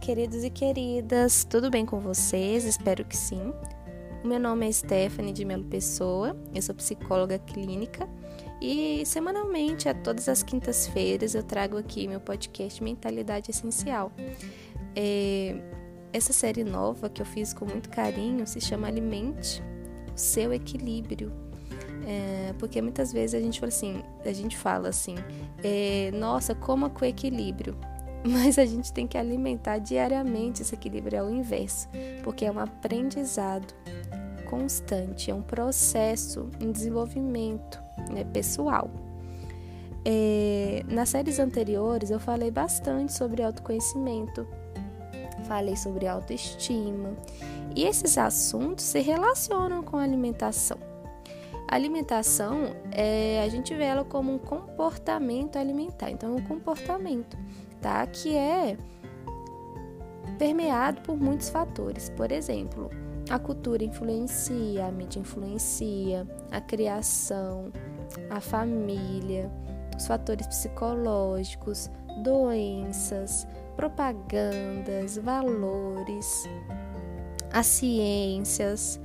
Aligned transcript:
queridos 0.00 0.42
e 0.42 0.50
queridas, 0.50 1.44
tudo 1.44 1.70
bem 1.70 1.84
com 1.84 2.00
vocês? 2.00 2.64
Espero 2.64 3.04
que 3.04 3.14
sim. 3.14 3.52
O 4.24 4.26
meu 4.26 4.40
nome 4.40 4.66
é 4.66 4.72
Stephanie 4.72 5.32
de 5.32 5.44
Melo 5.44 5.64
Pessoa, 5.64 6.34
eu 6.54 6.62
sou 6.62 6.74
psicóloga 6.74 7.38
clínica 7.38 8.08
e 8.62 9.04
semanalmente, 9.04 9.90
a 9.90 9.94
todas 9.94 10.26
as 10.26 10.42
quintas-feiras, 10.42 11.34
eu 11.34 11.42
trago 11.42 11.76
aqui 11.76 12.08
meu 12.08 12.18
podcast 12.18 12.82
Mentalidade 12.82 13.50
Essencial. 13.50 14.10
É, 14.96 15.60
essa 16.14 16.32
série 16.32 16.64
nova 16.64 17.10
que 17.10 17.20
eu 17.20 17.26
fiz 17.26 17.52
com 17.52 17.66
muito 17.66 17.90
carinho 17.90 18.46
se 18.46 18.60
chama 18.60 18.88
Alimente 18.88 19.62
o 20.14 20.18
Seu 20.18 20.50
Equilíbrio. 20.50 21.30
É, 22.06 22.54
porque 22.58 22.80
muitas 22.80 23.12
vezes 23.12 23.34
a 23.34 23.40
gente 23.40 23.60
fala 23.60 23.68
assim, 23.68 24.02
a 24.24 24.32
gente 24.32 24.56
fala 24.56 24.88
assim, 24.88 25.16
é, 25.62 26.10
nossa, 26.14 26.54
coma 26.54 26.88
com 26.88 27.04
equilíbrio. 27.04 27.76
Mas 28.24 28.58
a 28.58 28.66
gente 28.66 28.92
tem 28.92 29.06
que 29.06 29.16
alimentar 29.16 29.78
diariamente 29.78 30.62
esse 30.62 30.74
equilíbrio 30.74 31.22
ao 31.22 31.30
inverso, 31.30 31.88
porque 32.22 32.44
é 32.44 32.52
um 32.52 32.58
aprendizado 32.58 33.74
constante, 34.48 35.30
é 35.30 35.34
um 35.34 35.42
processo 35.42 36.48
em 36.60 36.72
desenvolvimento 36.72 37.80
né, 38.10 38.24
pessoal. 38.24 38.90
É, 40.04 40.82
nas 40.88 41.10
séries 41.10 41.38
anteriores 41.38 42.10
eu 42.10 42.18
falei 42.18 42.50
bastante 42.50 43.12
sobre 43.12 43.42
autoconhecimento, 43.42 44.46
falei 45.46 45.76
sobre 45.76 46.06
autoestima 46.06 47.14
e 47.76 47.84
esses 47.84 48.16
assuntos 48.16 48.84
se 48.84 49.00
relacionam 49.00 49.82
com 49.82 49.96
a 49.96 50.02
alimentação. 50.02 50.78
A 51.68 51.76
alimentação, 51.76 52.74
é, 52.90 53.42
a 53.44 53.48
gente 53.48 53.72
vê 53.74 53.84
ela 53.84 54.04
como 54.04 54.34
um 54.34 54.38
comportamento 54.38 55.56
alimentar, 55.56 56.10
então 56.10 56.32
é 56.32 56.40
um 56.40 56.42
comportamento 56.42 57.36
tá? 57.80 58.06
que 58.06 58.36
é 58.36 58.76
permeado 60.38 61.00
por 61.02 61.16
muitos 61.16 61.50
fatores. 61.50 62.10
Por 62.10 62.32
exemplo, 62.32 62.90
a 63.28 63.38
cultura 63.38 63.84
influencia, 63.84 64.86
a 64.86 64.90
mídia 64.90 65.20
influencia, 65.20 66.26
a 66.50 66.60
criação, 66.60 67.70
a 68.30 68.40
família, 68.40 69.50
os 69.96 70.06
fatores 70.06 70.46
psicológicos, 70.46 71.90
doenças, 72.22 73.46
propagandas, 73.76 75.16
valores, 75.18 76.48
as 77.52 77.66
ciências, 77.66 79.00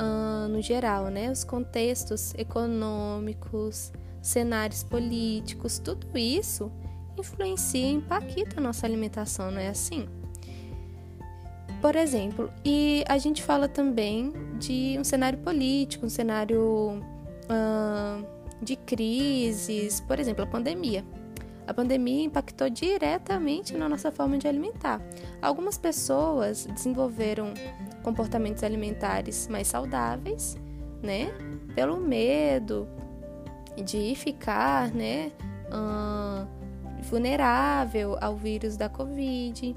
uh, 0.00 0.48
no 0.48 0.62
geral, 0.62 1.08
né? 1.08 1.30
Os 1.30 1.44
contextos 1.44 2.34
econômicos, 2.34 3.92
cenários 4.22 4.82
políticos, 4.82 5.78
tudo 5.78 6.16
isso 6.16 6.72
influencia 7.20 7.86
e 7.86 7.92
impacta 7.92 8.58
a 8.58 8.60
nossa 8.60 8.86
alimentação, 8.86 9.50
não 9.50 9.60
é 9.60 9.68
assim? 9.68 10.08
Por 11.80 11.94
exemplo, 11.94 12.50
e 12.64 13.04
a 13.08 13.18
gente 13.18 13.42
fala 13.42 13.68
também 13.68 14.32
de 14.58 14.96
um 14.98 15.04
cenário 15.04 15.38
político, 15.38 16.06
um 16.06 16.08
cenário 16.08 17.00
uh, 17.44 18.26
de 18.60 18.74
crises, 18.74 20.00
por 20.00 20.18
exemplo, 20.18 20.42
a 20.42 20.46
pandemia. 20.46 21.04
A 21.68 21.74
pandemia 21.74 22.24
impactou 22.24 22.68
diretamente 22.68 23.76
na 23.76 23.88
nossa 23.88 24.10
forma 24.10 24.38
de 24.38 24.48
alimentar. 24.48 25.00
Algumas 25.40 25.76
pessoas 25.76 26.66
desenvolveram 26.66 27.52
comportamentos 28.02 28.64
alimentares 28.64 29.46
mais 29.48 29.68
saudáveis, 29.68 30.56
né? 31.02 31.30
Pelo 31.74 32.00
medo 32.00 32.88
de 33.84 34.14
ficar, 34.16 34.90
né? 34.92 35.30
Uh, 35.68 36.57
vulnerável 37.08 38.16
ao 38.20 38.36
vírus 38.36 38.76
da 38.76 38.88
Covid. 38.88 39.74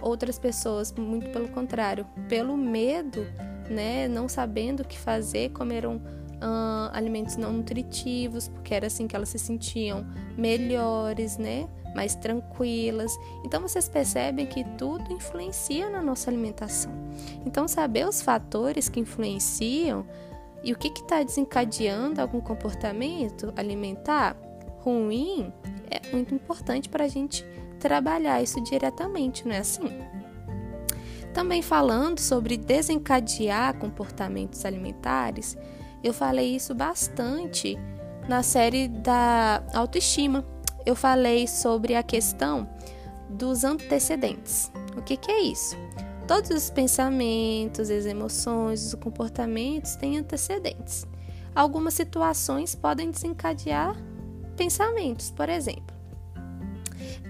Outras 0.00 0.38
pessoas, 0.38 0.92
muito 0.92 1.30
pelo 1.30 1.48
contrário, 1.48 2.06
pelo 2.28 2.56
medo, 2.56 3.26
né, 3.70 4.06
não 4.06 4.28
sabendo 4.28 4.80
o 4.80 4.84
que 4.84 4.98
fazer, 4.98 5.50
comeram 5.50 6.00
alimentos 6.92 7.38
não 7.38 7.54
nutritivos, 7.54 8.48
porque 8.48 8.74
era 8.74 8.88
assim 8.88 9.06
que 9.06 9.16
elas 9.16 9.30
se 9.30 9.38
sentiam 9.38 10.04
melhores, 10.36 11.38
né, 11.38 11.66
mais 11.94 12.14
tranquilas. 12.14 13.16
Então 13.42 13.62
vocês 13.62 13.88
percebem 13.88 14.44
que 14.44 14.62
tudo 14.76 15.10
influencia 15.10 15.88
na 15.88 16.02
nossa 16.02 16.28
alimentação. 16.28 16.92
Então 17.46 17.66
saber 17.66 18.06
os 18.06 18.20
fatores 18.20 18.90
que 18.90 19.00
influenciam 19.00 20.04
e 20.62 20.72
o 20.72 20.76
que 20.76 20.88
está 20.88 21.22
desencadeando 21.22 22.20
algum 22.20 22.42
comportamento 22.42 23.50
alimentar 23.56 24.36
ruim 24.84 25.52
é 25.90 26.12
muito 26.12 26.34
importante 26.34 26.88
para 26.88 27.04
a 27.04 27.08
gente 27.08 27.44
trabalhar 27.80 28.42
isso 28.42 28.60
diretamente, 28.60 29.46
não 29.46 29.54
é 29.54 29.58
assim? 29.58 29.88
Também 31.32 31.62
falando 31.62 32.20
sobre 32.20 32.56
desencadear 32.56 33.76
comportamentos 33.78 34.64
alimentares, 34.64 35.56
eu 36.02 36.12
falei 36.12 36.54
isso 36.54 36.74
bastante 36.74 37.78
na 38.28 38.42
série 38.42 38.88
da 38.88 39.62
autoestima. 39.72 40.44
Eu 40.86 40.94
falei 40.94 41.48
sobre 41.48 41.94
a 41.94 42.02
questão 42.02 42.68
dos 43.28 43.64
antecedentes. 43.64 44.70
O 44.96 45.02
que, 45.02 45.16
que 45.16 45.30
é 45.30 45.40
isso? 45.42 45.76
Todos 46.28 46.50
os 46.50 46.70
pensamentos, 46.70 47.90
as 47.90 48.06
emoções, 48.06 48.86
os 48.86 48.94
comportamentos 48.94 49.96
têm 49.96 50.18
antecedentes. 50.18 51.06
Algumas 51.54 51.94
situações 51.94 52.74
podem 52.74 53.10
desencadear 53.10 53.96
pensamentos. 54.54 55.30
Por 55.30 55.48
exemplo, 55.48 55.94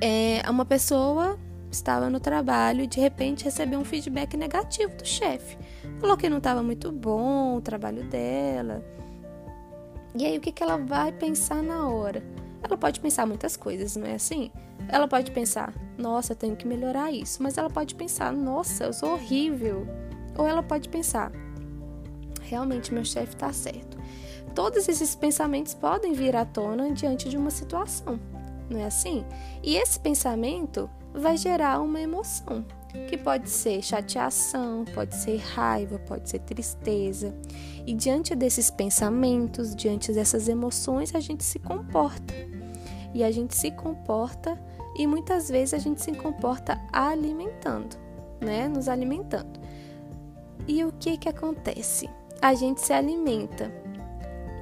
é, 0.00 0.42
uma 0.48 0.64
pessoa 0.64 1.38
estava 1.70 2.08
no 2.08 2.20
trabalho 2.20 2.82
e 2.82 2.86
de 2.86 3.00
repente 3.00 3.44
recebeu 3.44 3.80
um 3.80 3.84
feedback 3.84 4.36
negativo 4.36 4.96
do 4.96 5.06
chefe. 5.06 5.58
Falou 6.00 6.16
que 6.16 6.28
não 6.28 6.38
estava 6.38 6.62
muito 6.62 6.92
bom 6.92 7.56
o 7.56 7.60
trabalho 7.60 8.04
dela. 8.04 8.84
E 10.16 10.24
aí 10.24 10.38
o 10.38 10.40
que, 10.40 10.52
que 10.52 10.62
ela 10.62 10.76
vai 10.76 11.10
pensar 11.10 11.62
na 11.62 11.88
hora? 11.88 12.22
Ela 12.62 12.78
pode 12.78 13.00
pensar 13.00 13.26
muitas 13.26 13.56
coisas, 13.56 13.96
não 13.96 14.06
é 14.06 14.14
assim? 14.14 14.50
Ela 14.88 15.08
pode 15.08 15.30
pensar, 15.32 15.74
nossa, 15.98 16.32
eu 16.32 16.36
tenho 16.36 16.56
que 16.56 16.66
melhorar 16.66 17.10
isso. 17.10 17.42
Mas 17.42 17.58
ela 17.58 17.68
pode 17.68 17.94
pensar, 17.94 18.32
nossa, 18.32 18.84
eu 18.84 18.92
sou 18.92 19.12
horrível. 19.12 19.86
Ou 20.36 20.46
ela 20.46 20.62
pode 20.62 20.88
pensar, 20.88 21.32
realmente 22.42 22.94
meu 22.94 23.04
chefe 23.04 23.34
está 23.34 23.52
certo. 23.52 23.98
Todos 24.54 24.88
esses 24.88 25.14
pensamentos 25.14 25.74
podem 25.74 26.12
vir 26.12 26.36
à 26.36 26.44
tona 26.44 26.92
diante 26.92 27.28
de 27.28 27.36
uma 27.36 27.50
situação, 27.50 28.18
não 28.68 28.80
é 28.80 28.84
assim? 28.84 29.24
E 29.62 29.76
esse 29.76 29.98
pensamento 29.98 30.88
vai 31.12 31.36
gerar 31.36 31.80
uma 31.80 32.00
emoção, 32.00 32.64
que 33.08 33.16
pode 33.16 33.50
ser 33.50 33.82
chateação, 33.82 34.84
pode 34.94 35.14
ser 35.14 35.38
raiva, 35.38 35.98
pode 36.00 36.28
ser 36.28 36.40
tristeza. 36.40 37.34
E 37.86 37.94
diante 37.94 38.34
desses 38.34 38.70
pensamentos, 38.70 39.74
diante 39.74 40.12
dessas 40.12 40.48
emoções, 40.48 41.14
a 41.14 41.20
gente 41.20 41.44
se 41.44 41.58
comporta. 41.58 42.34
E 43.12 43.22
a 43.22 43.30
gente 43.30 43.54
se 43.54 43.70
comporta 43.70 44.58
e 44.96 45.06
muitas 45.06 45.48
vezes 45.48 45.74
a 45.74 45.78
gente 45.78 46.02
se 46.02 46.12
comporta 46.12 46.80
alimentando, 46.92 47.96
né? 48.40 48.68
Nos 48.68 48.88
alimentando. 48.88 49.60
E 50.66 50.84
o 50.84 50.92
que 50.92 51.16
que 51.16 51.28
acontece? 51.28 52.08
A 52.40 52.54
gente 52.54 52.80
se 52.80 52.92
alimenta 52.92 53.72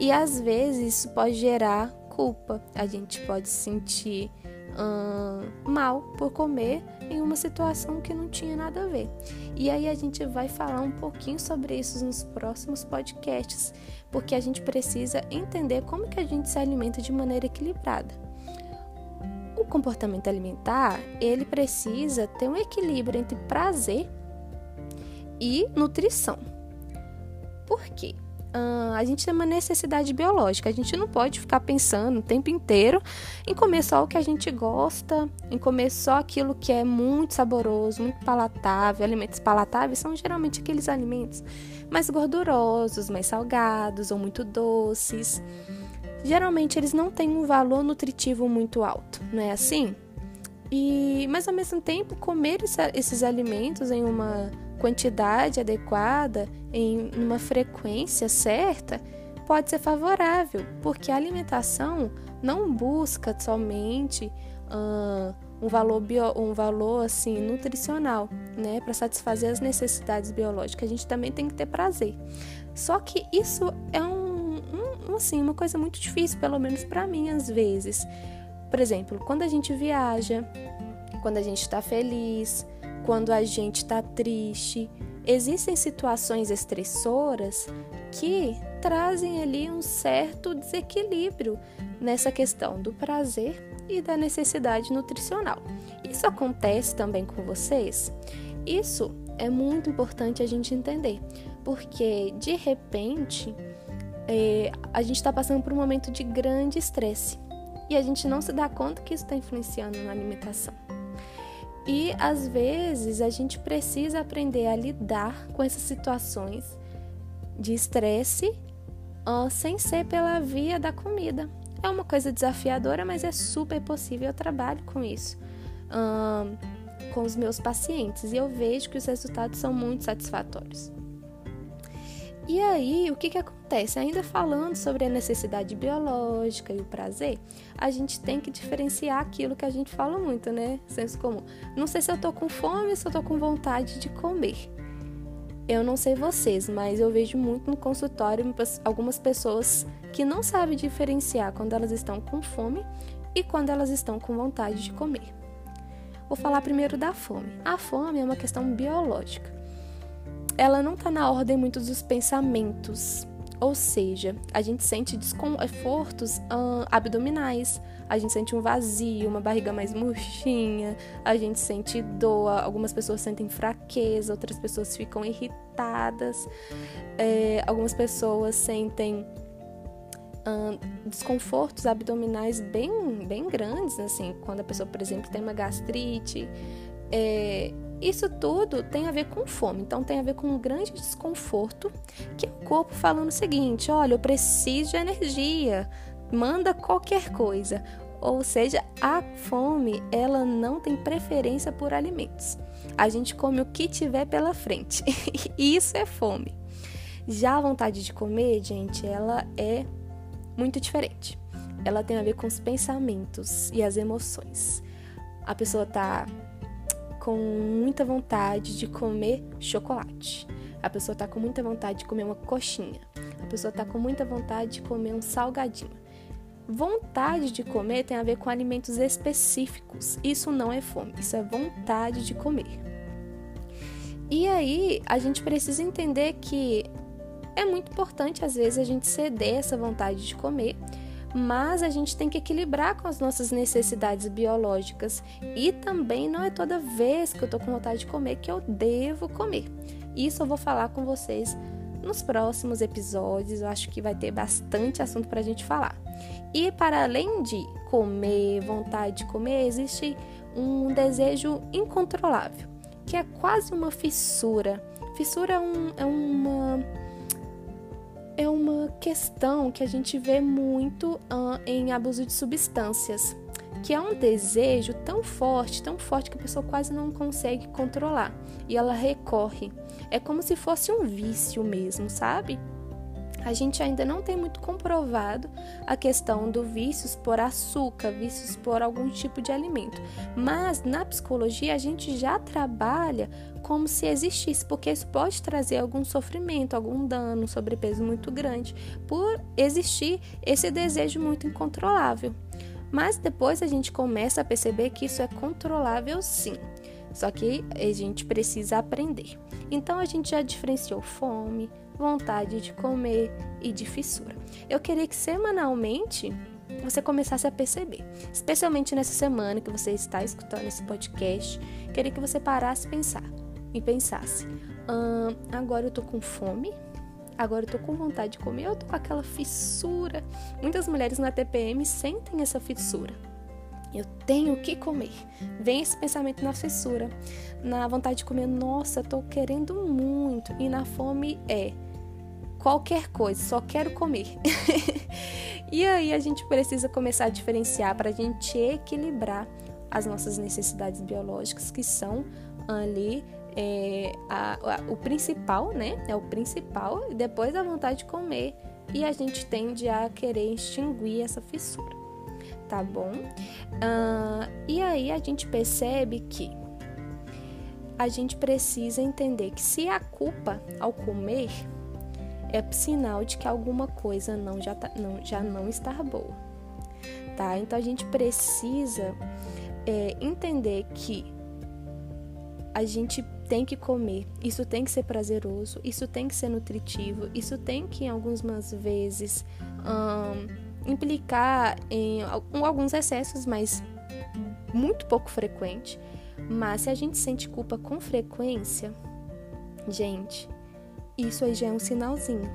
e 0.02 0.10
às 0.10 0.40
vezes 0.40 0.96
isso 0.96 1.10
pode 1.10 1.34
gerar 1.34 1.92
culpa. 2.10 2.60
A 2.74 2.86
gente 2.86 3.20
pode 3.20 3.48
se 3.48 3.54
sentir 3.54 4.28
hum, 4.76 5.48
mal 5.64 6.02
por 6.18 6.32
comer 6.32 6.82
em 7.08 7.22
uma 7.22 7.36
situação 7.36 8.00
que 8.00 8.12
não 8.12 8.28
tinha 8.28 8.56
nada 8.56 8.82
a 8.82 8.88
ver. 8.88 9.08
E 9.54 9.70
aí 9.70 9.88
a 9.88 9.94
gente 9.94 10.26
vai 10.26 10.48
falar 10.48 10.80
um 10.80 10.90
pouquinho 10.90 11.38
sobre 11.38 11.78
isso 11.78 12.04
nos 12.04 12.24
próximos 12.24 12.82
podcasts, 12.82 13.72
porque 14.10 14.34
a 14.34 14.40
gente 14.40 14.60
precisa 14.60 15.22
entender 15.30 15.84
como 15.84 16.08
que 16.08 16.18
a 16.18 16.24
gente 16.24 16.48
se 16.48 16.58
alimenta 16.58 17.00
de 17.00 17.12
maneira 17.12 17.46
equilibrada. 17.46 18.12
O 19.56 19.64
comportamento 19.64 20.26
alimentar, 20.26 20.98
ele 21.20 21.44
precisa 21.44 22.26
ter 22.26 22.48
um 22.48 22.56
equilíbrio 22.56 23.20
entre 23.20 23.38
prazer 23.46 24.10
e 25.40 25.68
nutrição. 25.76 26.40
Por 27.68 27.84
quê? 27.90 28.16
A 29.02 29.04
gente 29.04 29.24
tem 29.24 29.34
uma 29.34 29.46
necessidade 29.46 30.12
biológica. 30.12 30.68
A 30.68 30.72
gente 30.72 30.96
não 30.96 31.08
pode 31.08 31.40
ficar 31.40 31.60
pensando 31.60 32.20
o 32.20 32.22
tempo 32.22 32.50
inteiro 32.50 33.02
em 33.46 33.54
comer 33.54 33.82
só 33.82 34.04
o 34.04 34.06
que 34.06 34.16
a 34.16 34.22
gente 34.22 34.50
gosta, 34.50 35.28
em 35.50 35.58
comer 35.58 35.90
só 35.90 36.18
aquilo 36.18 36.54
que 36.54 36.70
é 36.72 36.84
muito 36.84 37.34
saboroso, 37.34 38.02
muito 38.02 38.24
palatável. 38.24 39.04
Alimentos 39.04 39.40
palatáveis 39.40 39.98
são 39.98 40.14
geralmente 40.14 40.60
aqueles 40.60 40.88
alimentos 40.88 41.42
mais 41.90 42.08
gordurosos, 42.08 43.10
mais 43.10 43.26
salgados 43.26 44.10
ou 44.10 44.18
muito 44.18 44.44
doces. 44.44 45.42
Geralmente 46.24 46.78
eles 46.78 46.92
não 46.92 47.10
têm 47.10 47.28
um 47.30 47.46
valor 47.46 47.82
nutritivo 47.82 48.48
muito 48.48 48.84
alto, 48.84 49.20
não 49.32 49.42
é 49.42 49.50
assim? 49.50 49.94
E, 50.70 51.26
mas 51.28 51.46
ao 51.46 51.52
mesmo 51.52 51.80
tempo, 51.80 52.16
comer 52.16 52.62
esses 52.94 53.22
alimentos 53.22 53.90
em 53.90 54.04
uma 54.04 54.50
quantidade 54.78 55.60
adequada, 55.60 56.48
em 56.72 57.10
uma 57.16 57.38
frequência 57.38 58.28
certa, 58.28 59.00
pode 59.46 59.70
ser 59.70 59.78
favorável, 59.78 60.64
porque 60.80 61.10
a 61.10 61.16
alimentação 61.16 62.10
não 62.42 62.72
busca 62.72 63.36
somente 63.38 64.32
uh, 64.68 65.34
um 65.60 65.68
valor 65.68 66.00
bio, 66.00 66.32
um 66.36 66.52
valor 66.52 67.04
assim 67.04 67.38
nutricional, 67.40 68.28
né, 68.56 68.80
para 68.80 68.92
satisfazer 68.92 69.50
as 69.50 69.60
necessidades 69.60 70.32
biológicas. 70.32 70.88
A 70.88 70.90
gente 70.90 71.06
também 71.06 71.30
tem 71.30 71.48
que 71.48 71.54
ter 71.54 71.66
prazer. 71.66 72.16
Só 72.74 72.98
que 72.98 73.24
isso 73.32 73.72
é 73.92 74.02
um, 74.02 74.60
um 75.08 75.14
assim 75.14 75.40
uma 75.40 75.54
coisa 75.54 75.78
muito 75.78 76.00
difícil, 76.00 76.40
pelo 76.40 76.58
menos 76.58 76.84
para 76.84 77.06
mim 77.06 77.30
às 77.30 77.48
vezes. 77.48 78.04
Por 78.70 78.80
exemplo, 78.80 79.18
quando 79.18 79.42
a 79.42 79.48
gente 79.48 79.72
viaja, 79.74 80.44
quando 81.22 81.36
a 81.36 81.42
gente 81.42 81.60
está 81.60 81.80
feliz, 81.80 82.66
quando 83.04 83.30
a 83.32 83.42
gente 83.44 83.78
está 83.78 84.02
triste, 84.02 84.90
existem 85.26 85.76
situações 85.76 86.50
estressoras 86.50 87.66
que 88.10 88.56
trazem 88.80 89.42
ali 89.42 89.70
um 89.70 89.82
certo 89.82 90.54
desequilíbrio 90.54 91.58
nessa 92.00 92.32
questão 92.32 92.80
do 92.80 92.92
prazer 92.92 93.84
e 93.88 94.00
da 94.00 94.16
necessidade 94.16 94.92
nutricional. 94.92 95.62
Isso 96.08 96.26
acontece 96.26 96.94
também 96.94 97.24
com 97.24 97.42
vocês? 97.42 98.12
Isso 98.66 99.14
é 99.38 99.48
muito 99.48 99.90
importante 99.90 100.42
a 100.42 100.46
gente 100.46 100.74
entender, 100.74 101.20
porque 101.64 102.32
de 102.38 102.56
repente 102.56 103.54
é, 104.28 104.70
a 104.92 105.02
gente 105.02 105.16
está 105.16 105.32
passando 105.32 105.62
por 105.62 105.72
um 105.72 105.76
momento 105.76 106.10
de 106.10 106.22
grande 106.22 106.78
estresse 106.78 107.38
e 107.90 107.96
a 107.96 108.02
gente 108.02 108.26
não 108.26 108.40
se 108.40 108.52
dá 108.52 108.68
conta 108.68 109.02
que 109.02 109.14
isso 109.14 109.24
está 109.24 109.36
influenciando 109.36 109.98
na 109.98 110.12
alimentação. 110.12 110.74
E 111.86 112.12
às 112.18 112.46
vezes 112.48 113.20
a 113.20 113.28
gente 113.28 113.58
precisa 113.58 114.20
aprender 114.20 114.66
a 114.66 114.76
lidar 114.76 115.48
com 115.48 115.62
essas 115.62 115.82
situações 115.82 116.64
de 117.58 117.74
estresse 117.74 118.54
sem 119.50 119.78
ser 119.78 120.04
pela 120.06 120.38
via 120.40 120.78
da 120.78 120.92
comida. 120.92 121.48
É 121.82 121.88
uma 121.88 122.04
coisa 122.04 122.32
desafiadora, 122.32 123.04
mas 123.04 123.24
é 123.24 123.32
super 123.32 123.80
possível. 123.80 124.28
Eu 124.28 124.34
trabalho 124.34 124.82
com 124.84 125.02
isso 125.02 125.36
com 127.12 127.22
os 127.22 127.36
meus 127.36 127.60
pacientes 127.60 128.32
e 128.32 128.36
eu 128.36 128.48
vejo 128.48 128.88
que 128.88 128.98
os 128.98 129.04
resultados 129.04 129.58
são 129.58 129.72
muito 129.72 130.04
satisfatórios. 130.04 130.90
E 132.48 132.60
aí, 132.60 133.08
o 133.10 133.16
que, 133.16 133.30
que 133.30 133.38
acontece? 133.38 133.98
Ainda 133.98 134.22
falando 134.22 134.74
sobre 134.74 135.04
a 135.04 135.08
necessidade 135.08 135.76
biológica 135.76 136.72
e 136.72 136.80
o 136.80 136.84
prazer, 136.84 137.38
a 137.78 137.88
gente 137.90 138.18
tem 138.18 138.40
que 138.40 138.50
diferenciar 138.50 139.20
aquilo 139.20 139.54
que 139.54 139.64
a 139.64 139.70
gente 139.70 139.94
fala 139.94 140.18
muito, 140.18 140.50
né? 140.50 140.80
Senso 140.88 141.18
comum. 141.18 141.42
Não 141.76 141.86
sei 141.86 142.02
se 142.02 142.10
eu 142.10 142.18
tô 142.18 142.32
com 142.32 142.48
fome 142.48 142.90
ou 142.90 142.96
se 142.96 143.06
eu 143.06 143.12
tô 143.12 143.22
com 143.22 143.38
vontade 143.38 144.00
de 144.00 144.08
comer. 144.08 144.56
Eu 145.68 145.84
não 145.84 145.96
sei 145.96 146.16
vocês, 146.16 146.68
mas 146.68 146.98
eu 146.98 147.12
vejo 147.12 147.38
muito 147.38 147.70
no 147.70 147.76
consultório 147.76 148.52
algumas 148.84 149.18
pessoas 149.20 149.86
que 150.12 150.24
não 150.24 150.42
sabem 150.42 150.76
diferenciar 150.76 151.52
quando 151.52 151.72
elas 151.74 151.92
estão 151.92 152.20
com 152.20 152.42
fome 152.42 152.84
e 153.36 153.44
quando 153.44 153.70
elas 153.70 153.88
estão 153.88 154.18
com 154.18 154.34
vontade 154.34 154.82
de 154.82 154.92
comer. 154.92 155.32
Vou 156.28 156.36
falar 156.36 156.60
primeiro 156.60 156.96
da 156.98 157.12
fome. 157.12 157.52
A 157.64 157.78
fome 157.78 158.18
é 158.18 158.24
uma 158.24 158.36
questão 158.36 158.74
biológica 158.74 159.61
ela 160.56 160.82
não 160.82 160.94
está 160.94 161.10
na 161.10 161.30
ordem 161.30 161.56
muito 161.56 161.80
dos 161.80 162.02
pensamentos. 162.02 163.26
Ou 163.60 163.76
seja, 163.76 164.34
a 164.52 164.60
gente 164.60 164.82
sente 164.82 165.16
desconfortos 165.16 166.38
uh, 166.38 166.84
abdominais, 166.90 167.80
a 168.08 168.18
gente 168.18 168.32
sente 168.32 168.56
um 168.56 168.60
vazio, 168.60 169.28
uma 169.28 169.40
barriga 169.40 169.72
mais 169.72 169.94
murchinha, 169.94 170.96
a 171.24 171.36
gente 171.36 171.60
sente 171.60 172.02
dor, 172.02 172.48
algumas 172.48 172.92
pessoas 172.92 173.20
sentem 173.20 173.48
fraqueza, 173.48 174.32
outras 174.32 174.58
pessoas 174.58 174.96
ficam 174.96 175.24
irritadas, 175.24 176.48
é, 177.16 177.62
algumas 177.64 177.94
pessoas 177.94 178.56
sentem 178.56 179.24
uh, 180.42 180.78
desconfortos 181.06 181.86
abdominais 181.86 182.60
bem, 182.60 183.24
bem 183.28 183.48
grandes, 183.48 183.96
assim, 184.00 184.34
quando 184.42 184.58
a 184.58 184.64
pessoa, 184.64 184.88
por 184.88 185.00
exemplo, 185.00 185.30
tem 185.30 185.40
uma 185.40 185.52
gastrite. 185.52 186.48
É, 187.12 187.72
isso 188.02 188.28
tudo 188.28 188.82
tem 188.82 189.06
a 189.06 189.12
ver 189.12 189.26
com 189.26 189.46
fome, 189.46 189.82
então 189.82 190.02
tem 190.02 190.18
a 190.18 190.22
ver 190.22 190.34
com 190.34 190.48
um 190.48 190.58
grande 190.58 190.92
desconforto, 190.92 191.92
que 192.36 192.46
é 192.46 192.48
o 192.48 192.64
corpo 192.66 192.92
falando 192.92 193.28
o 193.28 193.32
seguinte: 193.32 193.90
olha, 193.90 194.14
eu 194.14 194.18
preciso 194.18 194.90
de 194.90 194.96
energia, 194.96 195.88
manda 196.32 196.74
qualquer 196.74 197.30
coisa. 197.30 197.82
Ou 198.20 198.44
seja, 198.44 198.84
a 199.00 199.20
fome, 199.34 200.00
ela 200.12 200.44
não 200.44 200.80
tem 200.80 200.96
preferência 200.96 201.72
por 201.72 201.92
alimentos. 201.92 202.56
A 202.96 203.08
gente 203.08 203.34
come 203.34 203.60
o 203.60 203.66
que 203.66 203.88
tiver 203.88 204.26
pela 204.26 204.54
frente. 204.54 205.02
Isso 205.58 205.96
é 205.96 206.06
fome. 206.06 206.54
Já 207.26 207.56
a 207.56 207.60
vontade 207.60 208.04
de 208.04 208.12
comer, 208.12 208.62
gente, 208.62 209.06
ela 209.06 209.44
é 209.56 209.84
muito 210.56 210.80
diferente. 210.80 211.38
Ela 211.84 212.04
tem 212.04 212.16
a 212.16 212.22
ver 212.22 212.34
com 212.34 212.46
os 212.46 212.60
pensamentos 212.60 213.70
e 213.72 213.82
as 213.82 213.96
emoções. 213.96 214.82
A 215.44 215.54
pessoa 215.54 215.84
tá 215.84 216.26
com 217.22 217.36
muita 217.36 218.04
vontade 218.04 218.76
de 218.76 218.88
comer 218.88 219.44
chocolate. 219.60 220.44
A 220.82 220.90
pessoa 220.90 221.12
está 221.12 221.28
com 221.28 221.38
muita 221.38 221.62
vontade 221.62 222.00
de 222.00 222.04
comer 222.04 222.24
uma 222.24 222.34
coxinha. 222.34 223.00
A 223.40 223.46
pessoa 223.46 223.68
está 223.68 223.84
com 223.84 223.96
muita 223.96 224.24
vontade 224.24 224.72
de 224.72 224.82
comer 224.82 225.14
um 225.14 225.22
salgadinho. 225.22 225.92
Vontade 226.68 227.52
de 227.52 227.62
comer 227.62 228.02
tem 228.02 228.16
a 228.16 228.24
ver 228.24 228.38
com 228.38 228.50
alimentos 228.50 228.98
específicos. 228.98 230.18
Isso 230.24 230.50
não 230.50 230.72
é 230.72 230.80
fome, 230.80 231.14
isso 231.16 231.36
é 231.36 231.42
vontade 231.44 232.26
de 232.26 232.34
comer. 232.34 232.80
E 234.28 234.48
aí 234.48 235.00
a 235.06 235.16
gente 235.16 235.44
precisa 235.44 235.80
entender 235.80 236.32
que 236.40 236.82
é 237.54 237.64
muito 237.64 237.92
importante 237.92 238.44
às 238.44 238.56
vezes 238.56 238.80
a 238.80 238.84
gente 238.84 239.06
ceder 239.06 239.58
essa 239.58 239.76
vontade 239.76 240.26
de 240.26 240.34
comer 240.34 240.74
mas 241.34 241.82
a 241.82 241.88
gente 241.88 242.16
tem 242.16 242.28
que 242.28 242.38
equilibrar 242.38 243.00
com 243.00 243.08
as 243.08 243.18
nossas 243.18 243.50
necessidades 243.50 244.28
biológicas 244.28 245.22
e 245.56 245.72
também 245.72 246.28
não 246.28 246.42
é 246.42 246.50
toda 246.50 246.78
vez 246.78 247.32
que 247.32 247.42
eu 247.42 247.48
tô 247.48 247.58
com 247.58 247.72
vontade 247.72 248.00
de 248.00 248.06
comer 248.06 248.36
que 248.36 248.50
eu 248.50 248.60
devo 248.60 249.28
comer. 249.28 249.64
Isso 250.14 250.42
eu 250.42 250.46
vou 250.46 250.58
falar 250.58 250.90
com 250.90 251.04
vocês 251.04 251.56
nos 252.02 252.20
próximos 252.20 252.80
episódios, 252.80 253.60
eu 253.60 253.68
acho 253.68 253.88
que 253.88 254.02
vai 254.02 254.14
ter 254.14 254.30
bastante 254.30 255.00
assunto 255.00 255.28
para 255.28 255.40
a 255.40 255.42
gente 255.42 255.64
falar. 255.64 255.96
E 256.52 256.70
para 256.72 257.04
além 257.04 257.42
de 257.42 257.64
comer, 257.88 258.60
vontade 258.60 259.18
de 259.18 259.26
comer, 259.26 259.66
existe 259.66 260.16
um 260.54 260.88
desejo 260.88 261.62
incontrolável, 261.72 262.68
que 263.06 263.16
é 263.16 263.24
quase 263.40 263.72
uma 263.72 263.90
fissura. 263.90 264.82
Fissura 265.16 265.54
é, 265.54 265.58
um, 265.58 265.92
é 265.96 266.04
uma 266.04 266.80
é 268.36 268.48
uma 268.48 268.88
questão 269.00 269.70
que 269.70 269.82
a 269.82 269.86
gente 269.86 270.18
vê 270.18 270.40
muito 270.40 271.14
uh, 271.14 271.60
em 271.66 271.92
abuso 271.92 272.24
de 272.24 272.32
substâncias, 272.32 273.36
que 273.82 273.92
é 273.92 274.00
um 274.00 274.14
desejo 274.14 274.94
tão 274.94 275.22
forte, 275.22 275.82
tão 275.82 275.98
forte 275.98 276.30
que 276.30 276.38
a 276.38 276.40
pessoa 276.40 276.64
quase 276.64 276.92
não 276.92 277.10
consegue 277.10 277.68
controlar 277.68 278.32
e 278.68 278.76
ela 278.76 278.92
recorre. 278.92 279.72
É 280.10 280.18
como 280.18 280.42
se 280.42 280.56
fosse 280.56 280.92
um 280.92 281.04
vício 281.04 281.62
mesmo, 281.64 282.08
sabe? 282.08 282.58
A 283.44 283.52
gente 283.52 283.82
ainda 283.82 284.04
não 284.04 284.22
tem 284.22 284.36
muito 284.36 284.60
comprovado 284.60 285.50
a 285.86 285.96
questão 285.96 286.50
do 286.50 286.62
vícios 286.62 287.16
por 287.16 287.40
açúcar, 287.40 288.10
vícios 288.10 288.56
por 288.56 288.82
algum 288.82 289.08
tipo 289.10 289.42
de 289.42 289.50
alimento. 289.50 290.00
Mas 290.36 290.82
na 290.84 291.04
psicologia 291.04 291.74
a 291.74 291.78
gente 291.78 292.16
já 292.16 292.38
trabalha 292.38 293.28
como 293.62 293.86
se 293.86 294.06
existisse, 294.06 294.64
porque 294.64 294.90
isso 294.90 295.06
pode 295.08 295.40
trazer 295.40 295.78
algum 295.78 296.04
sofrimento, 296.04 296.74
algum 296.74 297.06
dano, 297.06 297.44
um 297.44 297.46
sobrepeso 297.46 298.02
muito 298.02 298.30
grande, 298.30 298.74
por 299.06 299.40
existir 299.56 300.20
esse 300.44 300.70
desejo 300.70 301.20
muito 301.20 301.46
incontrolável. 301.46 302.34
Mas 302.90 303.16
depois 303.16 303.62
a 303.62 303.66
gente 303.66 303.90
começa 303.90 304.40
a 304.40 304.44
perceber 304.44 304.90
que 304.90 305.06
isso 305.06 305.22
é 305.22 305.28
controlável 305.28 306.20
sim. 306.20 306.56
Só 307.12 307.30
que 307.30 307.64
a 307.74 307.92
gente 307.92 308.24
precisa 308.24 308.78
aprender. 308.78 309.38
Então 309.70 309.98
a 309.98 310.04
gente 310.04 310.30
já 310.30 310.42
diferenciou 310.42 311.00
fome, 311.00 311.70
vontade 312.02 312.60
de 312.60 312.72
comer 312.74 313.30
e 313.62 313.72
de 313.72 313.86
fissura. 313.86 314.36
Eu 314.68 314.80
queria 314.80 315.06
que 315.06 315.14
semanalmente 315.16 316.32
você 316.82 317.00
começasse 317.00 317.46
a 317.46 317.50
perceber, 317.50 318.04
especialmente 318.32 318.94
nessa 318.94 319.12
semana 319.12 319.60
que 319.60 319.70
você 319.70 319.92
está 319.92 320.22
escutando 320.24 320.64
esse 320.64 320.82
podcast, 320.82 321.60
queria 321.94 322.10
que 322.10 322.20
você 322.20 322.40
parasse 322.40 322.88
pensar 322.88 323.24
e 323.72 323.80
pensasse: 323.80 324.46
hum, 324.46 325.36
agora 325.52 325.86
eu 325.86 325.90
tô 325.90 326.02
com 326.02 326.20
fome, 326.20 326.72
agora 327.38 327.64
eu 327.64 327.70
tô 327.70 327.78
com 327.78 327.94
vontade 327.94 328.32
de 328.32 328.38
comer, 328.38 328.64
eu 328.64 328.76
tô 328.76 328.86
com 328.86 328.96
aquela 328.96 329.22
fissura. 329.22 330.24
Muitas 330.60 330.88
mulheres 330.88 331.18
na 331.18 331.30
TPM 331.30 331.84
sentem 331.86 332.42
essa 332.42 332.58
fissura. 332.58 333.14
Eu 333.94 334.06
tenho 334.26 334.56
que 334.56 334.74
comer. 334.74 335.12
Vem 335.60 335.82
esse 335.82 335.96
pensamento 335.96 336.42
na 336.42 336.54
fissura, 336.54 337.10
na 337.62 337.86
vontade 337.86 338.16
de 338.16 338.24
comer, 338.24 338.46
nossa, 338.46 339.02
tô 339.02 339.22
querendo 339.22 339.74
muito. 339.86 340.52
E 340.58 340.68
na 340.68 340.84
fome 340.84 341.38
é 341.46 341.72
qualquer 342.62 343.08
coisa, 343.08 343.42
só 343.42 343.60
quero 343.60 343.90
comer. 343.90 344.38
e 345.70 345.84
aí 345.84 346.12
a 346.12 346.18
gente 346.20 346.46
precisa 346.46 346.88
começar 346.88 347.24
a 347.24 347.28
diferenciar 347.28 347.96
para 347.96 348.10
a 348.10 348.12
gente 348.12 348.56
equilibrar 348.56 349.48
as 349.90 350.06
nossas 350.06 350.38
necessidades 350.38 351.00
biológicas, 351.00 351.70
que 351.72 351.82
são 351.82 352.24
ali 352.68 353.24
é, 353.56 354.12
a, 354.30 354.54
a, 354.54 354.80
o 354.88 354.96
principal, 354.96 355.72
né? 355.72 356.02
É 356.08 356.14
o 356.14 356.20
principal, 356.20 357.10
e 357.10 357.14
depois 357.14 357.54
a 357.56 357.64
vontade 357.64 357.98
de 357.98 358.04
comer, 358.04 358.54
e 358.94 359.04
a 359.04 359.10
gente 359.10 359.44
tende 359.46 359.88
a 359.88 360.08
querer 360.08 360.54
extinguir 360.54 361.22
essa 361.22 361.40
fissura. 361.40 361.96
tá 362.68 362.82
bom? 362.82 363.10
Uh, 363.10 364.48
e 364.68 364.80
aí 364.80 365.10
a 365.10 365.18
gente 365.18 365.48
percebe 365.48 366.20
que 366.20 366.50
a 367.98 368.08
gente 368.08 368.36
precisa 368.36 369.02
entender 369.02 369.50
que 369.50 369.60
se 369.60 369.88
a 369.88 370.00
culpa 370.00 370.62
ao 370.80 370.92
comer 370.92 371.50
é 372.52 372.62
sinal 372.70 373.24
de 373.24 373.38
que 373.38 373.48
alguma 373.48 373.86
coisa 373.86 374.36
não 374.36 374.60
já, 374.60 374.74
tá, 374.74 374.90
não, 374.96 375.24
já 375.24 375.42
não 375.42 375.68
está 375.68 375.92
boa, 376.02 376.36
tá? 377.36 377.58
Então 377.58 377.78
a 377.78 377.82
gente 377.82 378.04
precisa 378.06 379.14
é, 379.86 380.16
entender 380.20 380.86
que 380.94 381.32
a 382.74 382.84
gente 382.84 383.22
tem 383.48 383.64
que 383.64 383.76
comer, 383.76 384.26
isso 384.42 384.64
tem 384.64 384.84
que 384.84 384.90
ser 384.90 385.04
prazeroso, 385.04 385.78
isso 385.84 386.06
tem 386.08 386.26
que 386.26 386.34
ser 386.34 386.48
nutritivo, 386.48 387.28
isso 387.34 387.58
tem 387.58 387.86
que, 387.86 388.04
em 388.04 388.08
algumas 388.08 388.72
vezes, 388.72 389.44
hum, 389.60 390.46
implicar 390.86 391.76
em 391.90 392.22
alguns 392.22 392.94
excessos, 392.94 393.44
mas 393.44 393.82
muito 394.72 395.06
pouco 395.06 395.30
frequente. 395.30 396.00
Mas 396.50 396.82
se 396.82 396.90
a 396.90 396.94
gente 396.94 397.18
sente 397.18 397.48
culpa 397.48 397.76
com 397.76 398.00
frequência, 398.00 398.92
gente, 399.86 400.48
isso 401.16 401.44
aí 401.44 401.54
já 401.54 401.66
é 401.68 401.72
um 401.72 401.78
sinalzinho. 401.78 402.50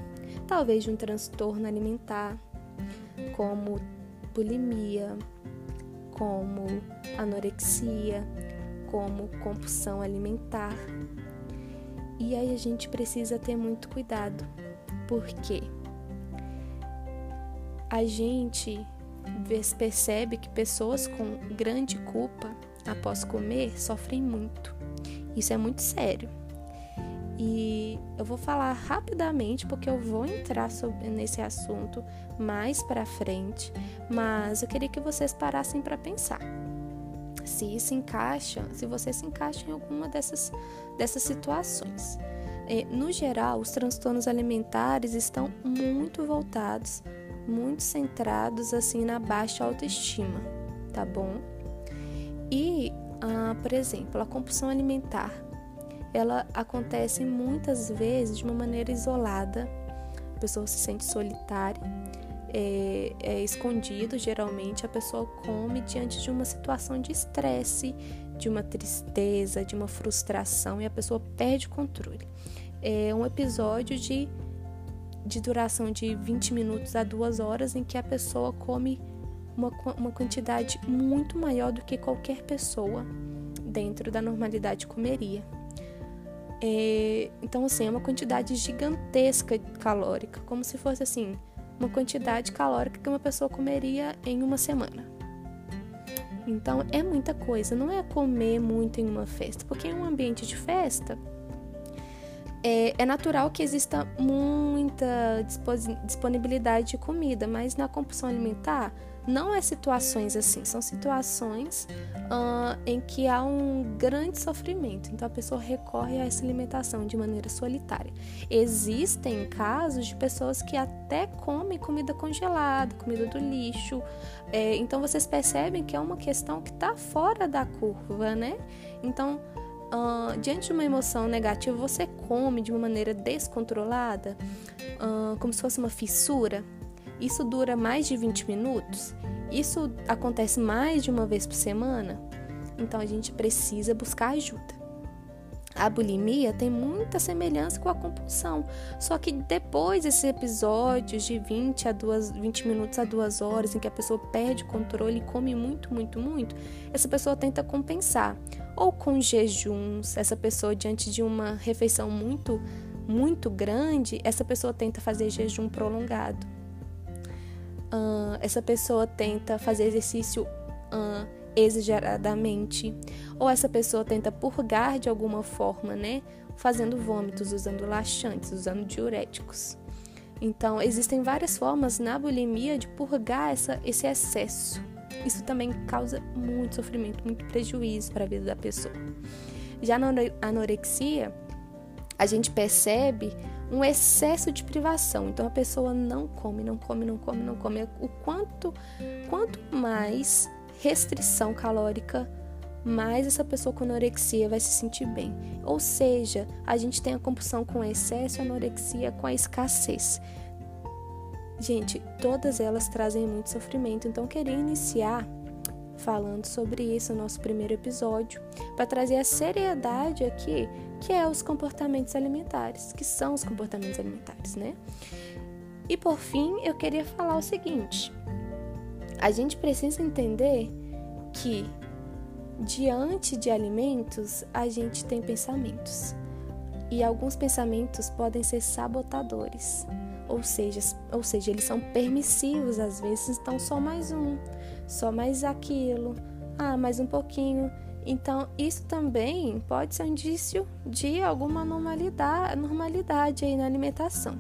Talvez 0.48 0.84
de 0.84 0.92
um 0.92 0.96
transtorno 0.96 1.68
alimentar, 1.68 2.38
como 3.36 3.80
bulimia, 4.34 5.18
como 6.12 6.66
anorexia, 7.18 8.26
como 8.90 9.28
compulsão 9.40 10.02
alimentar. 10.02 10.76
E 12.20 12.36
aí 12.36 12.54
a 12.54 12.58
gente 12.58 12.90
precisa 12.90 13.38
ter 13.38 13.56
muito 13.56 13.90
cuidado, 13.90 14.44
porque 15.08 15.62
a 17.90 18.04
gente 18.06 18.86
percebe 19.78 20.38
que 20.38 20.50
pessoas 20.50 21.08
com 21.08 21.38
grande 21.56 21.98
culpa 22.00 22.50
após 22.86 23.24
comer 23.24 23.80
sofrem 23.80 24.22
muito. 24.22 24.76
Isso 25.36 25.54
é 25.54 25.58
muito 25.58 25.82
sério. 25.82 26.30
E 27.38 28.00
eu 28.18 28.26
vou 28.26 28.38
falar 28.38 28.74
rapidamente 28.74 29.68
porque 29.68 29.90
eu 29.90 30.00
vou 30.00 30.26
entrar 30.26 30.72
sobre, 30.72 31.08
nesse 31.08 31.40
assunto 31.40 32.04
mais 32.40 32.82
para 32.84 33.06
frente, 33.06 33.72
mas 34.10 34.64
eu 34.64 34.68
queria 34.68 34.90
que 34.90 35.00
vocês 35.00 35.34
parassem 35.34 35.82
para 35.82 35.98
pensar 35.98 36.40
se 37.48 37.66
isso 37.66 37.94
encaixa, 37.94 38.64
se 38.74 38.86
você 38.86 39.12
se 39.12 39.26
encaixa 39.26 39.66
em 39.68 39.72
alguma 39.72 40.08
dessas, 40.08 40.52
dessas 40.98 41.24
situações. 41.24 42.20
É, 42.68 42.84
no 42.86 43.12
geral, 43.12 43.60
os 43.60 43.72
transtornos 43.72 44.28
alimentares 44.28 45.14
estão 45.14 45.52
muito 45.64 46.26
voltados, 46.26 47.02
muito 47.48 47.82
centrados 47.82 48.74
assim 48.74 49.06
na 49.06 49.18
baixa 49.18 49.64
autoestima, 49.64 50.42
tá 50.94 51.06
bom? 51.06 51.36
E, 52.52 52.92
ah, 53.22 53.56
por 53.62 53.72
exemplo, 53.72 54.22
a 54.22 54.26
compulsão 54.26 54.70
alimentar, 54.70 55.32
ela 56.14 56.46
acontece 56.54 57.24
muitas 57.24 57.90
vezes 57.90 58.38
de 58.38 58.44
uma 58.44 58.54
maneira 58.54 58.92
isolada. 58.92 59.68
A 60.36 60.40
pessoa 60.40 60.68
se 60.68 60.78
sente 60.78 61.04
solitária 61.04 61.82
é, 62.50 63.14
é 63.20 63.44
escondido, 63.44 64.18
geralmente 64.18 64.86
a 64.86 64.90
pessoa 64.90 65.26
come 65.46 65.82
diante 65.82 66.22
de 66.22 66.32
uma 66.32 66.46
situação 66.46 67.02
de 67.02 67.12
estresse, 67.12 67.94
de 68.38 68.48
uma 68.48 68.64
tristeza, 68.64 69.66
de 69.66 69.76
uma 69.76 69.88
frustração 69.88 70.82
e 70.82 70.86
a 70.86 70.90
pessoa 70.90 71.20
perde 71.36 71.68
o 71.68 71.70
controle. 71.70 72.28
É 72.82 73.14
um 73.14 73.26
episódio 73.26 73.98
de, 73.98 74.28
de 75.26 75.42
duração 75.42 75.92
de 75.92 76.16
20 76.16 76.54
minutos 76.54 76.96
a 76.96 77.04
2 77.04 77.40
horas 77.40 77.76
em 77.76 77.84
que 77.84 77.98
a 77.98 78.04
pessoa 78.04 78.54
come 78.54 79.02
uma, 79.56 79.70
uma 79.98 80.12
quantidade 80.12 80.80
muito 80.88 81.38
maior 81.38 81.72
do 81.72 81.82
que 81.82 81.98
qualquer 81.98 82.44
pessoa 82.44 83.06
dentro 83.64 84.12
da 84.12 84.22
normalidade 84.22 84.86
comeria. 84.88 85.44
É, 86.62 87.30
então, 87.42 87.66
assim, 87.66 87.88
é 87.88 87.90
uma 87.90 88.02
quantidade 88.02 88.56
gigantesca 88.56 89.60
calórica, 89.80 90.40
como 90.42 90.64
se 90.64 90.78
fosse 90.78 91.04
assim, 91.04 91.38
uma 91.80 91.90
quantidade 91.90 92.52
calórica 92.52 93.00
que 93.00 93.10
uma 93.10 93.20
pessoa 93.20 93.50
comeria 93.50 94.16
em 94.26 94.42
uma 94.42 94.58
semana. 94.58 95.06
Então 96.48 96.86
é 96.92 97.04
muita 97.04 97.34
coisa, 97.34 97.76
não 97.76 97.92
é 97.92 98.02
comer 98.02 98.60
muito 98.60 99.02
em 99.02 99.06
uma 99.06 99.26
festa, 99.26 99.66
porque 99.66 99.90
em 99.90 99.94
um 99.94 100.06
ambiente 100.06 100.48
de 100.48 100.56
festa 100.56 101.18
é, 102.64 102.94
é 102.98 103.06
natural 103.06 103.52
que 103.52 103.62
exista 103.62 104.08
muita 104.18 105.46
disponibilidade 106.06 106.92
de 106.92 106.98
comida, 106.98 107.46
mas 107.48 107.76
na 107.76 107.88
compulsão 107.88 108.30
alimentar 108.30 108.94
não 109.28 109.54
é 109.54 109.60
situações 109.60 110.38
assim, 110.38 110.64
são 110.64 110.82
situações 110.82 111.86
uh, 112.28 112.80
em 112.86 113.02
que 113.02 113.28
há 113.28 113.44
um 113.44 113.96
grande 113.98 114.40
sofrimento. 114.40 115.10
Então 115.12 115.28
a 115.28 115.30
pessoa 115.30 115.60
recorre 115.60 116.20
a 116.20 116.26
essa 116.26 116.44
alimentação 116.44 117.06
de 117.06 117.18
maneira 117.18 117.50
solitária. 117.50 118.12
Existem 118.50 119.48
casos 119.50 120.08
de 120.08 120.16
pessoas 120.16 120.62
que 120.62 120.76
até 120.76 121.28
comem 121.28 121.78
comida 121.78 122.14
congelada, 122.14 122.96
comida 122.96 123.26
do 123.28 123.38
lixo. 123.38 124.02
É, 124.52 124.76
então 124.76 125.02
vocês 125.02 125.26
percebem 125.26 125.84
que 125.84 125.96
é 125.96 126.00
uma 126.00 126.18
questão 126.18 126.62
que 126.62 126.72
está 126.72 126.96
fora 126.96 127.48
da 127.48 127.66
curva, 127.66 128.36
né? 128.36 128.58
Então 129.04 129.40
Uh, 129.88 130.38
diante 130.42 130.68
de 130.68 130.74
uma 130.74 130.84
emoção 130.84 131.30
negativa, 131.30 131.78
você 131.78 132.08
come 132.28 132.62
de 132.62 132.74
uma 132.74 132.80
maneira 132.80 133.14
descontrolada, 133.14 134.38
uh, 135.00 135.38
como 135.40 135.54
se 135.54 135.62
fosse 135.62 135.80
uma 135.80 135.88
fissura, 135.88 136.62
isso 137.22 137.42
dura 137.46 137.78
mais 137.78 138.06
de 138.06 138.18
20 138.18 138.48
minutos? 138.48 139.16
Isso 139.52 139.92
acontece 140.08 140.60
mais 140.60 141.04
de 141.04 141.10
uma 141.10 141.26
vez 141.26 141.48
por 141.48 141.56
semana? 141.56 142.20
Então 142.78 143.00
a 143.00 143.06
gente 143.06 143.32
precisa 143.32 143.94
buscar 143.94 144.30
ajuda. 144.30 144.78
A 145.78 145.92
bulimia 145.92 146.52
tem 146.54 146.72
muita 146.72 147.20
semelhança 147.20 147.80
com 147.80 147.88
a 147.88 147.94
compulsão, 147.94 148.66
só 149.00 149.16
que 149.20 149.32
depois 149.32 150.04
desses 150.04 150.24
episódios 150.24 151.24
de 151.24 151.38
20 151.38 151.88
a 151.88 151.92
2, 151.92 152.32
20 152.32 152.68
minutos 152.68 152.98
a 152.98 153.06
2 153.06 153.42
horas 153.42 153.76
em 153.76 153.80
que 153.80 153.88
a 153.88 153.92
pessoa 153.92 154.18
perde 154.18 154.64
o 154.64 154.68
controle 154.68 155.20
e 155.20 155.22
come 155.22 155.54
muito, 155.54 155.94
muito, 155.94 156.20
muito, 156.20 156.56
essa 156.92 157.08
pessoa 157.08 157.36
tenta 157.36 157.64
compensar, 157.64 158.36
ou 158.76 158.92
com 158.92 159.22
jejuns, 159.22 160.18
essa 160.18 160.36
pessoa 160.36 160.76
diante 160.76 161.12
de 161.12 161.22
uma 161.22 161.54
refeição 161.54 162.10
muito, 162.10 162.60
muito 163.08 163.48
grande, 163.48 164.20
essa 164.24 164.44
pessoa 164.44 164.74
tenta 164.74 165.00
fazer 165.00 165.30
jejum 165.30 165.70
prolongado 165.70 166.57
uh, 167.94 168.38
essa 168.42 168.62
pessoa 168.62 169.06
tenta 169.06 169.58
fazer 169.58 169.86
exercício 169.86 170.44
uh, 170.44 171.28
exageradamente, 171.56 172.94
ou 173.40 173.50
essa 173.50 173.68
pessoa 173.68 174.06
tenta 174.06 174.32
purgar 174.32 175.00
de 175.00 175.10
alguma 175.10 175.44
forma, 175.44 175.96
né? 175.96 176.22
Fazendo 176.56 176.98
vômitos, 176.98 177.52
usando 177.54 177.86
laxantes, 177.86 178.52
usando 178.52 178.86
diuréticos. 178.86 179.78
Então, 180.40 180.82
existem 180.82 181.24
várias 181.24 181.58
formas 181.58 182.00
na 182.00 182.18
bulimia 182.20 182.78
de 182.78 182.88
purgar 182.90 183.52
essa, 183.52 183.80
esse 183.84 184.06
excesso. 184.06 184.82
Isso 185.26 185.44
também 185.44 185.72
causa 185.88 186.20
muito 186.36 186.76
sofrimento, 186.76 187.24
muito 187.24 187.44
prejuízo 187.46 188.12
para 188.12 188.24
a 188.24 188.28
vida 188.28 188.46
da 188.46 188.56
pessoa. 188.56 188.94
Já 189.82 189.98
na 189.98 190.10
anorexia, 190.42 191.34
a 192.18 192.26
gente 192.26 192.52
percebe 192.52 193.36
um 193.72 193.84
excesso 193.84 194.52
de 194.52 194.64
privação. 194.64 195.30
Então 195.30 195.48
a 195.48 195.50
pessoa 195.50 195.94
não 195.94 196.28
come, 196.28 196.64
não 196.64 196.78
come, 196.78 197.06
não 197.06 197.18
come, 197.18 197.44
não 197.44 197.56
come. 197.56 197.84
O 198.00 198.08
quanto, 198.08 198.74
quanto 199.30 199.60
mais 199.76 200.50
restrição 200.82 201.54
calórica, 201.54 202.30
mais 202.84 203.28
essa 203.28 203.44
pessoa 203.44 203.74
com 203.74 203.84
anorexia 203.84 204.48
vai 204.48 204.60
se 204.60 204.70
sentir 204.70 205.06
bem. 205.06 205.36
Ou 205.66 205.80
seja, 205.80 206.48
a 206.66 206.78
gente 206.78 207.02
tem 207.02 207.14
a 207.14 207.20
compulsão 207.20 207.66
com 207.66 207.84
excesso, 207.84 208.42
a 208.42 208.46
anorexia 208.46 209.12
com 209.12 209.28
a 209.28 209.34
escassez. 209.34 210.22
Gente, 211.60 212.02
todas 212.22 212.60
elas 212.60 212.88
trazem 212.88 213.28
muito 213.28 213.50
sofrimento. 213.50 214.08
Então 214.08 214.24
eu 214.24 214.28
queria 214.28 214.54
iniciar 214.54 215.28
falando 215.98 216.46
sobre 216.46 216.84
isso 216.84 217.14
no 217.14 217.24
nosso 217.24 217.40
primeiro 217.40 217.74
episódio, 217.74 218.42
para 218.76 218.86
trazer 218.86 219.18
a 219.18 219.24
seriedade 219.24 220.24
aqui 220.24 220.70
que 221.02 221.14
é 221.14 221.28
os 221.28 221.42
comportamentos 221.42 222.16
alimentares, 222.16 222.92
que 222.94 223.04
são 223.04 223.34
os 223.34 223.44
comportamentos 223.44 224.00
alimentares, 224.00 224.56
né? 224.56 224.76
E 225.90 225.96
por 225.96 226.18
fim, 226.18 226.60
eu 226.64 226.76
queria 226.76 227.06
falar 227.06 227.38
o 227.38 227.42
seguinte: 227.42 228.12
a 229.20 229.32
gente 229.32 229.58
precisa 229.58 230.02
entender 230.02 230.70
que 231.34 231.70
diante 232.60 233.38
de 233.38 233.50
alimentos 233.50 234.44
a 234.54 234.68
gente 234.68 235.06
tem 235.06 235.22
pensamentos. 235.22 236.16
E 236.90 237.04
alguns 237.04 237.36
pensamentos 237.36 238.10
podem 238.10 238.42
ser 238.44 238.62
sabotadores, 238.62 239.86
ou 240.28 240.42
seja, 240.42 240.80
ou 241.12 241.22
seja, 241.22 241.52
eles 241.52 241.66
são 241.66 241.80
permissivos 241.80 242.80
às 242.80 243.02
vezes, 243.02 243.38
então 243.38 243.60
só 243.60 243.78
mais 243.78 244.12
um, 244.12 244.38
só 244.88 245.12
mais 245.12 245.44
aquilo, 245.44 246.16
ah, 246.58 246.78
mais 246.78 247.00
um 247.00 247.06
pouquinho. 247.06 247.70
Então, 248.06 248.48
isso 248.58 248.86
também 248.86 249.60
pode 249.68 249.94
ser 249.94 250.04
um 250.04 250.08
indício 250.08 250.66
de 250.86 251.22
alguma 251.22 251.66
normalidade, 251.66 252.60
normalidade 252.60 253.44
aí 253.44 253.58
na 253.58 253.66
alimentação. 253.66 254.38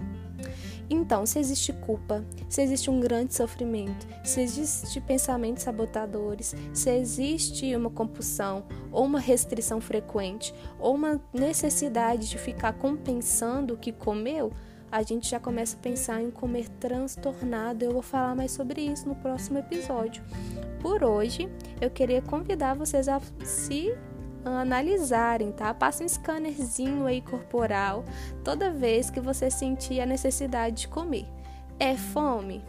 Então, 0.89 1.25
se 1.25 1.37
existe 1.37 1.73
culpa, 1.73 2.23
se 2.47 2.61
existe 2.61 2.89
um 2.89 2.99
grande 2.99 3.33
sofrimento, 3.33 4.07
se 4.23 4.39
existe 4.39 5.01
pensamentos 5.01 5.63
sabotadores, 5.63 6.55
se 6.73 6.89
existe 6.89 7.75
uma 7.75 7.89
compulsão 7.89 8.63
ou 8.89 9.03
uma 9.03 9.19
restrição 9.19 9.81
frequente 9.81 10.53
ou 10.79 10.95
uma 10.95 11.19
necessidade 11.33 12.29
de 12.29 12.37
ficar 12.37 12.71
compensando 12.73 13.73
o 13.73 13.77
que 13.77 13.91
comeu, 13.91 14.53
a 14.91 15.01
gente 15.03 15.29
já 15.29 15.39
começa 15.39 15.75
a 15.75 15.79
pensar 15.79 16.21
em 16.21 16.31
comer 16.31 16.69
transtornado. 16.79 17.83
Eu 17.83 17.91
vou 17.91 18.01
falar 18.01 18.35
mais 18.35 18.51
sobre 18.51 18.81
isso 18.81 19.07
no 19.07 19.15
próximo 19.15 19.59
episódio. 19.59 20.23
Por 20.79 21.03
hoje, 21.03 21.49
eu 21.81 21.89
queria 21.89 22.21
convidar 22.21 22.73
vocês 22.73 23.07
a 23.07 23.19
se 23.43 23.93
analisarem, 24.45 25.51
tá? 25.51 25.73
Passa 25.73 26.03
um 26.03 26.07
scannerzinho 26.07 27.05
aí 27.05 27.21
corporal 27.21 28.05
toda 28.43 28.71
vez 28.71 29.09
que 29.09 29.19
você 29.19 29.51
sentir 29.51 29.99
a 29.99 30.05
necessidade 30.05 30.81
de 30.81 30.87
comer. 30.87 31.25
É 31.79 31.95
fome? 31.95 32.63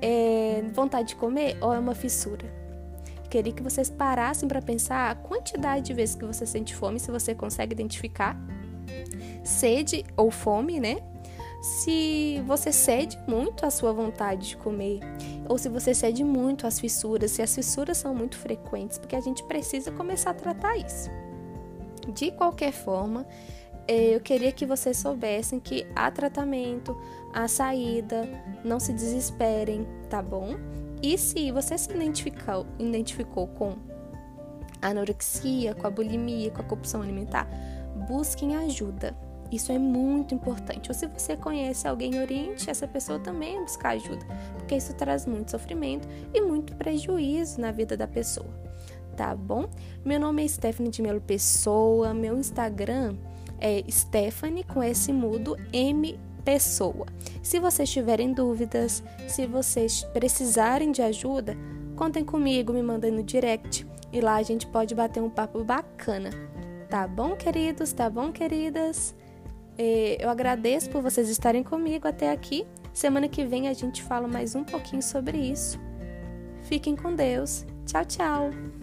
É 0.00 0.62
vontade 0.72 1.08
de 1.08 1.16
comer 1.16 1.58
ou 1.60 1.72
é 1.72 1.78
uma 1.78 1.94
fissura? 1.94 2.46
Queria 3.28 3.52
que 3.52 3.62
vocês 3.62 3.90
parassem 3.90 4.48
para 4.48 4.62
pensar 4.62 5.10
a 5.10 5.14
quantidade 5.14 5.86
de 5.86 5.92
vezes 5.92 6.14
que 6.14 6.24
você 6.24 6.46
sente 6.46 6.74
fome, 6.74 6.98
se 6.98 7.10
você 7.10 7.34
consegue 7.34 7.74
identificar. 7.74 8.36
Sede 9.48 10.04
ou 10.16 10.30
fome, 10.30 10.78
né? 10.78 10.98
se 11.60 12.40
você 12.46 12.70
cede 12.72 13.18
muito 13.26 13.66
à 13.66 13.70
sua 13.70 13.92
vontade 13.92 14.50
de 14.50 14.56
comer, 14.56 15.00
ou 15.48 15.58
se 15.58 15.68
você 15.68 15.92
cede 15.92 16.22
muito 16.22 16.66
às 16.66 16.78
fissuras, 16.78 17.32
se 17.32 17.42
as 17.42 17.54
fissuras 17.54 17.98
são 17.98 18.14
muito 18.14 18.36
frequentes, 18.36 18.98
porque 18.98 19.16
a 19.16 19.20
gente 19.20 19.42
precisa 19.44 19.90
começar 19.90 20.30
a 20.30 20.34
tratar 20.34 20.76
isso. 20.76 21.10
De 22.14 22.30
qualquer 22.30 22.72
forma, 22.72 23.26
eh, 23.86 24.14
eu 24.14 24.20
queria 24.20 24.52
que 24.52 24.64
vocês 24.64 24.96
soubessem 24.96 25.58
que 25.58 25.86
há 25.96 26.10
tratamento, 26.10 26.96
há 27.34 27.48
saída, 27.48 28.28
não 28.64 28.78
se 28.78 28.92
desesperem, 28.92 29.86
tá 30.08 30.22
bom? 30.22 30.56
E 31.02 31.18
se 31.18 31.50
você 31.50 31.76
se 31.76 31.90
identificou, 31.90 32.66
identificou 32.78 33.48
com 33.48 33.76
anorexia, 34.80 35.74
com 35.74 35.86
a 35.86 35.90
bulimia, 35.90 36.50
com 36.50 36.60
a 36.60 36.64
compulsão 36.64 37.02
alimentar, 37.02 37.48
busquem 38.08 38.56
ajuda 38.56 39.14
isso 39.50 39.72
é 39.72 39.78
muito 39.78 40.34
importante. 40.34 40.90
Ou 40.90 40.94
se 40.94 41.06
você 41.06 41.36
conhece 41.36 41.86
alguém, 41.86 42.20
oriente 42.20 42.70
essa 42.70 42.86
pessoa 42.86 43.18
também 43.18 43.58
a 43.58 43.62
buscar 43.62 43.90
ajuda, 43.90 44.24
porque 44.54 44.76
isso 44.76 44.94
traz 44.94 45.26
muito 45.26 45.50
sofrimento 45.50 46.08
e 46.34 46.40
muito 46.40 46.74
prejuízo 46.76 47.60
na 47.60 47.70
vida 47.70 47.96
da 47.96 48.06
pessoa. 48.06 48.48
Tá 49.16 49.34
bom? 49.34 49.68
Meu 50.04 50.20
nome 50.20 50.44
é 50.44 50.48
Stephanie 50.48 50.90
de 50.90 51.02
Melo 51.02 51.20
Pessoa, 51.20 52.14
meu 52.14 52.38
Instagram 52.38 53.16
é 53.60 53.82
Stephanie 53.90 54.64
com 54.64 54.82
S 54.82 55.12
mudo 55.12 55.56
M 55.72 56.18
Pessoa. 56.44 57.06
Se 57.42 57.58
vocês 57.58 57.90
tiverem 57.90 58.32
dúvidas, 58.32 59.02
se 59.26 59.46
vocês 59.46 60.04
precisarem 60.12 60.92
de 60.92 61.02
ajuda, 61.02 61.56
contem 61.96 62.24
comigo, 62.24 62.72
me 62.72 62.82
mandem 62.82 63.10
no 63.10 63.22
direct 63.22 63.86
e 64.12 64.20
lá 64.20 64.36
a 64.36 64.42
gente 64.42 64.66
pode 64.66 64.94
bater 64.94 65.22
um 65.22 65.28
papo 65.28 65.62
bacana. 65.62 66.30
Tá 66.88 67.06
bom, 67.06 67.36
queridos? 67.36 67.92
Tá 67.92 68.08
bom, 68.08 68.32
queridas? 68.32 69.14
Eu 69.78 70.28
agradeço 70.28 70.90
por 70.90 71.00
vocês 71.00 71.28
estarem 71.28 71.62
comigo 71.62 72.08
até 72.08 72.30
aqui. 72.30 72.66
Semana 72.92 73.28
que 73.28 73.44
vem 73.44 73.68
a 73.68 73.72
gente 73.72 74.02
fala 74.02 74.26
mais 74.26 74.54
um 74.54 74.64
pouquinho 74.64 75.02
sobre 75.02 75.38
isso. 75.38 75.78
Fiquem 76.62 76.96
com 76.96 77.14
Deus. 77.14 77.64
Tchau, 77.86 78.04
tchau! 78.04 78.77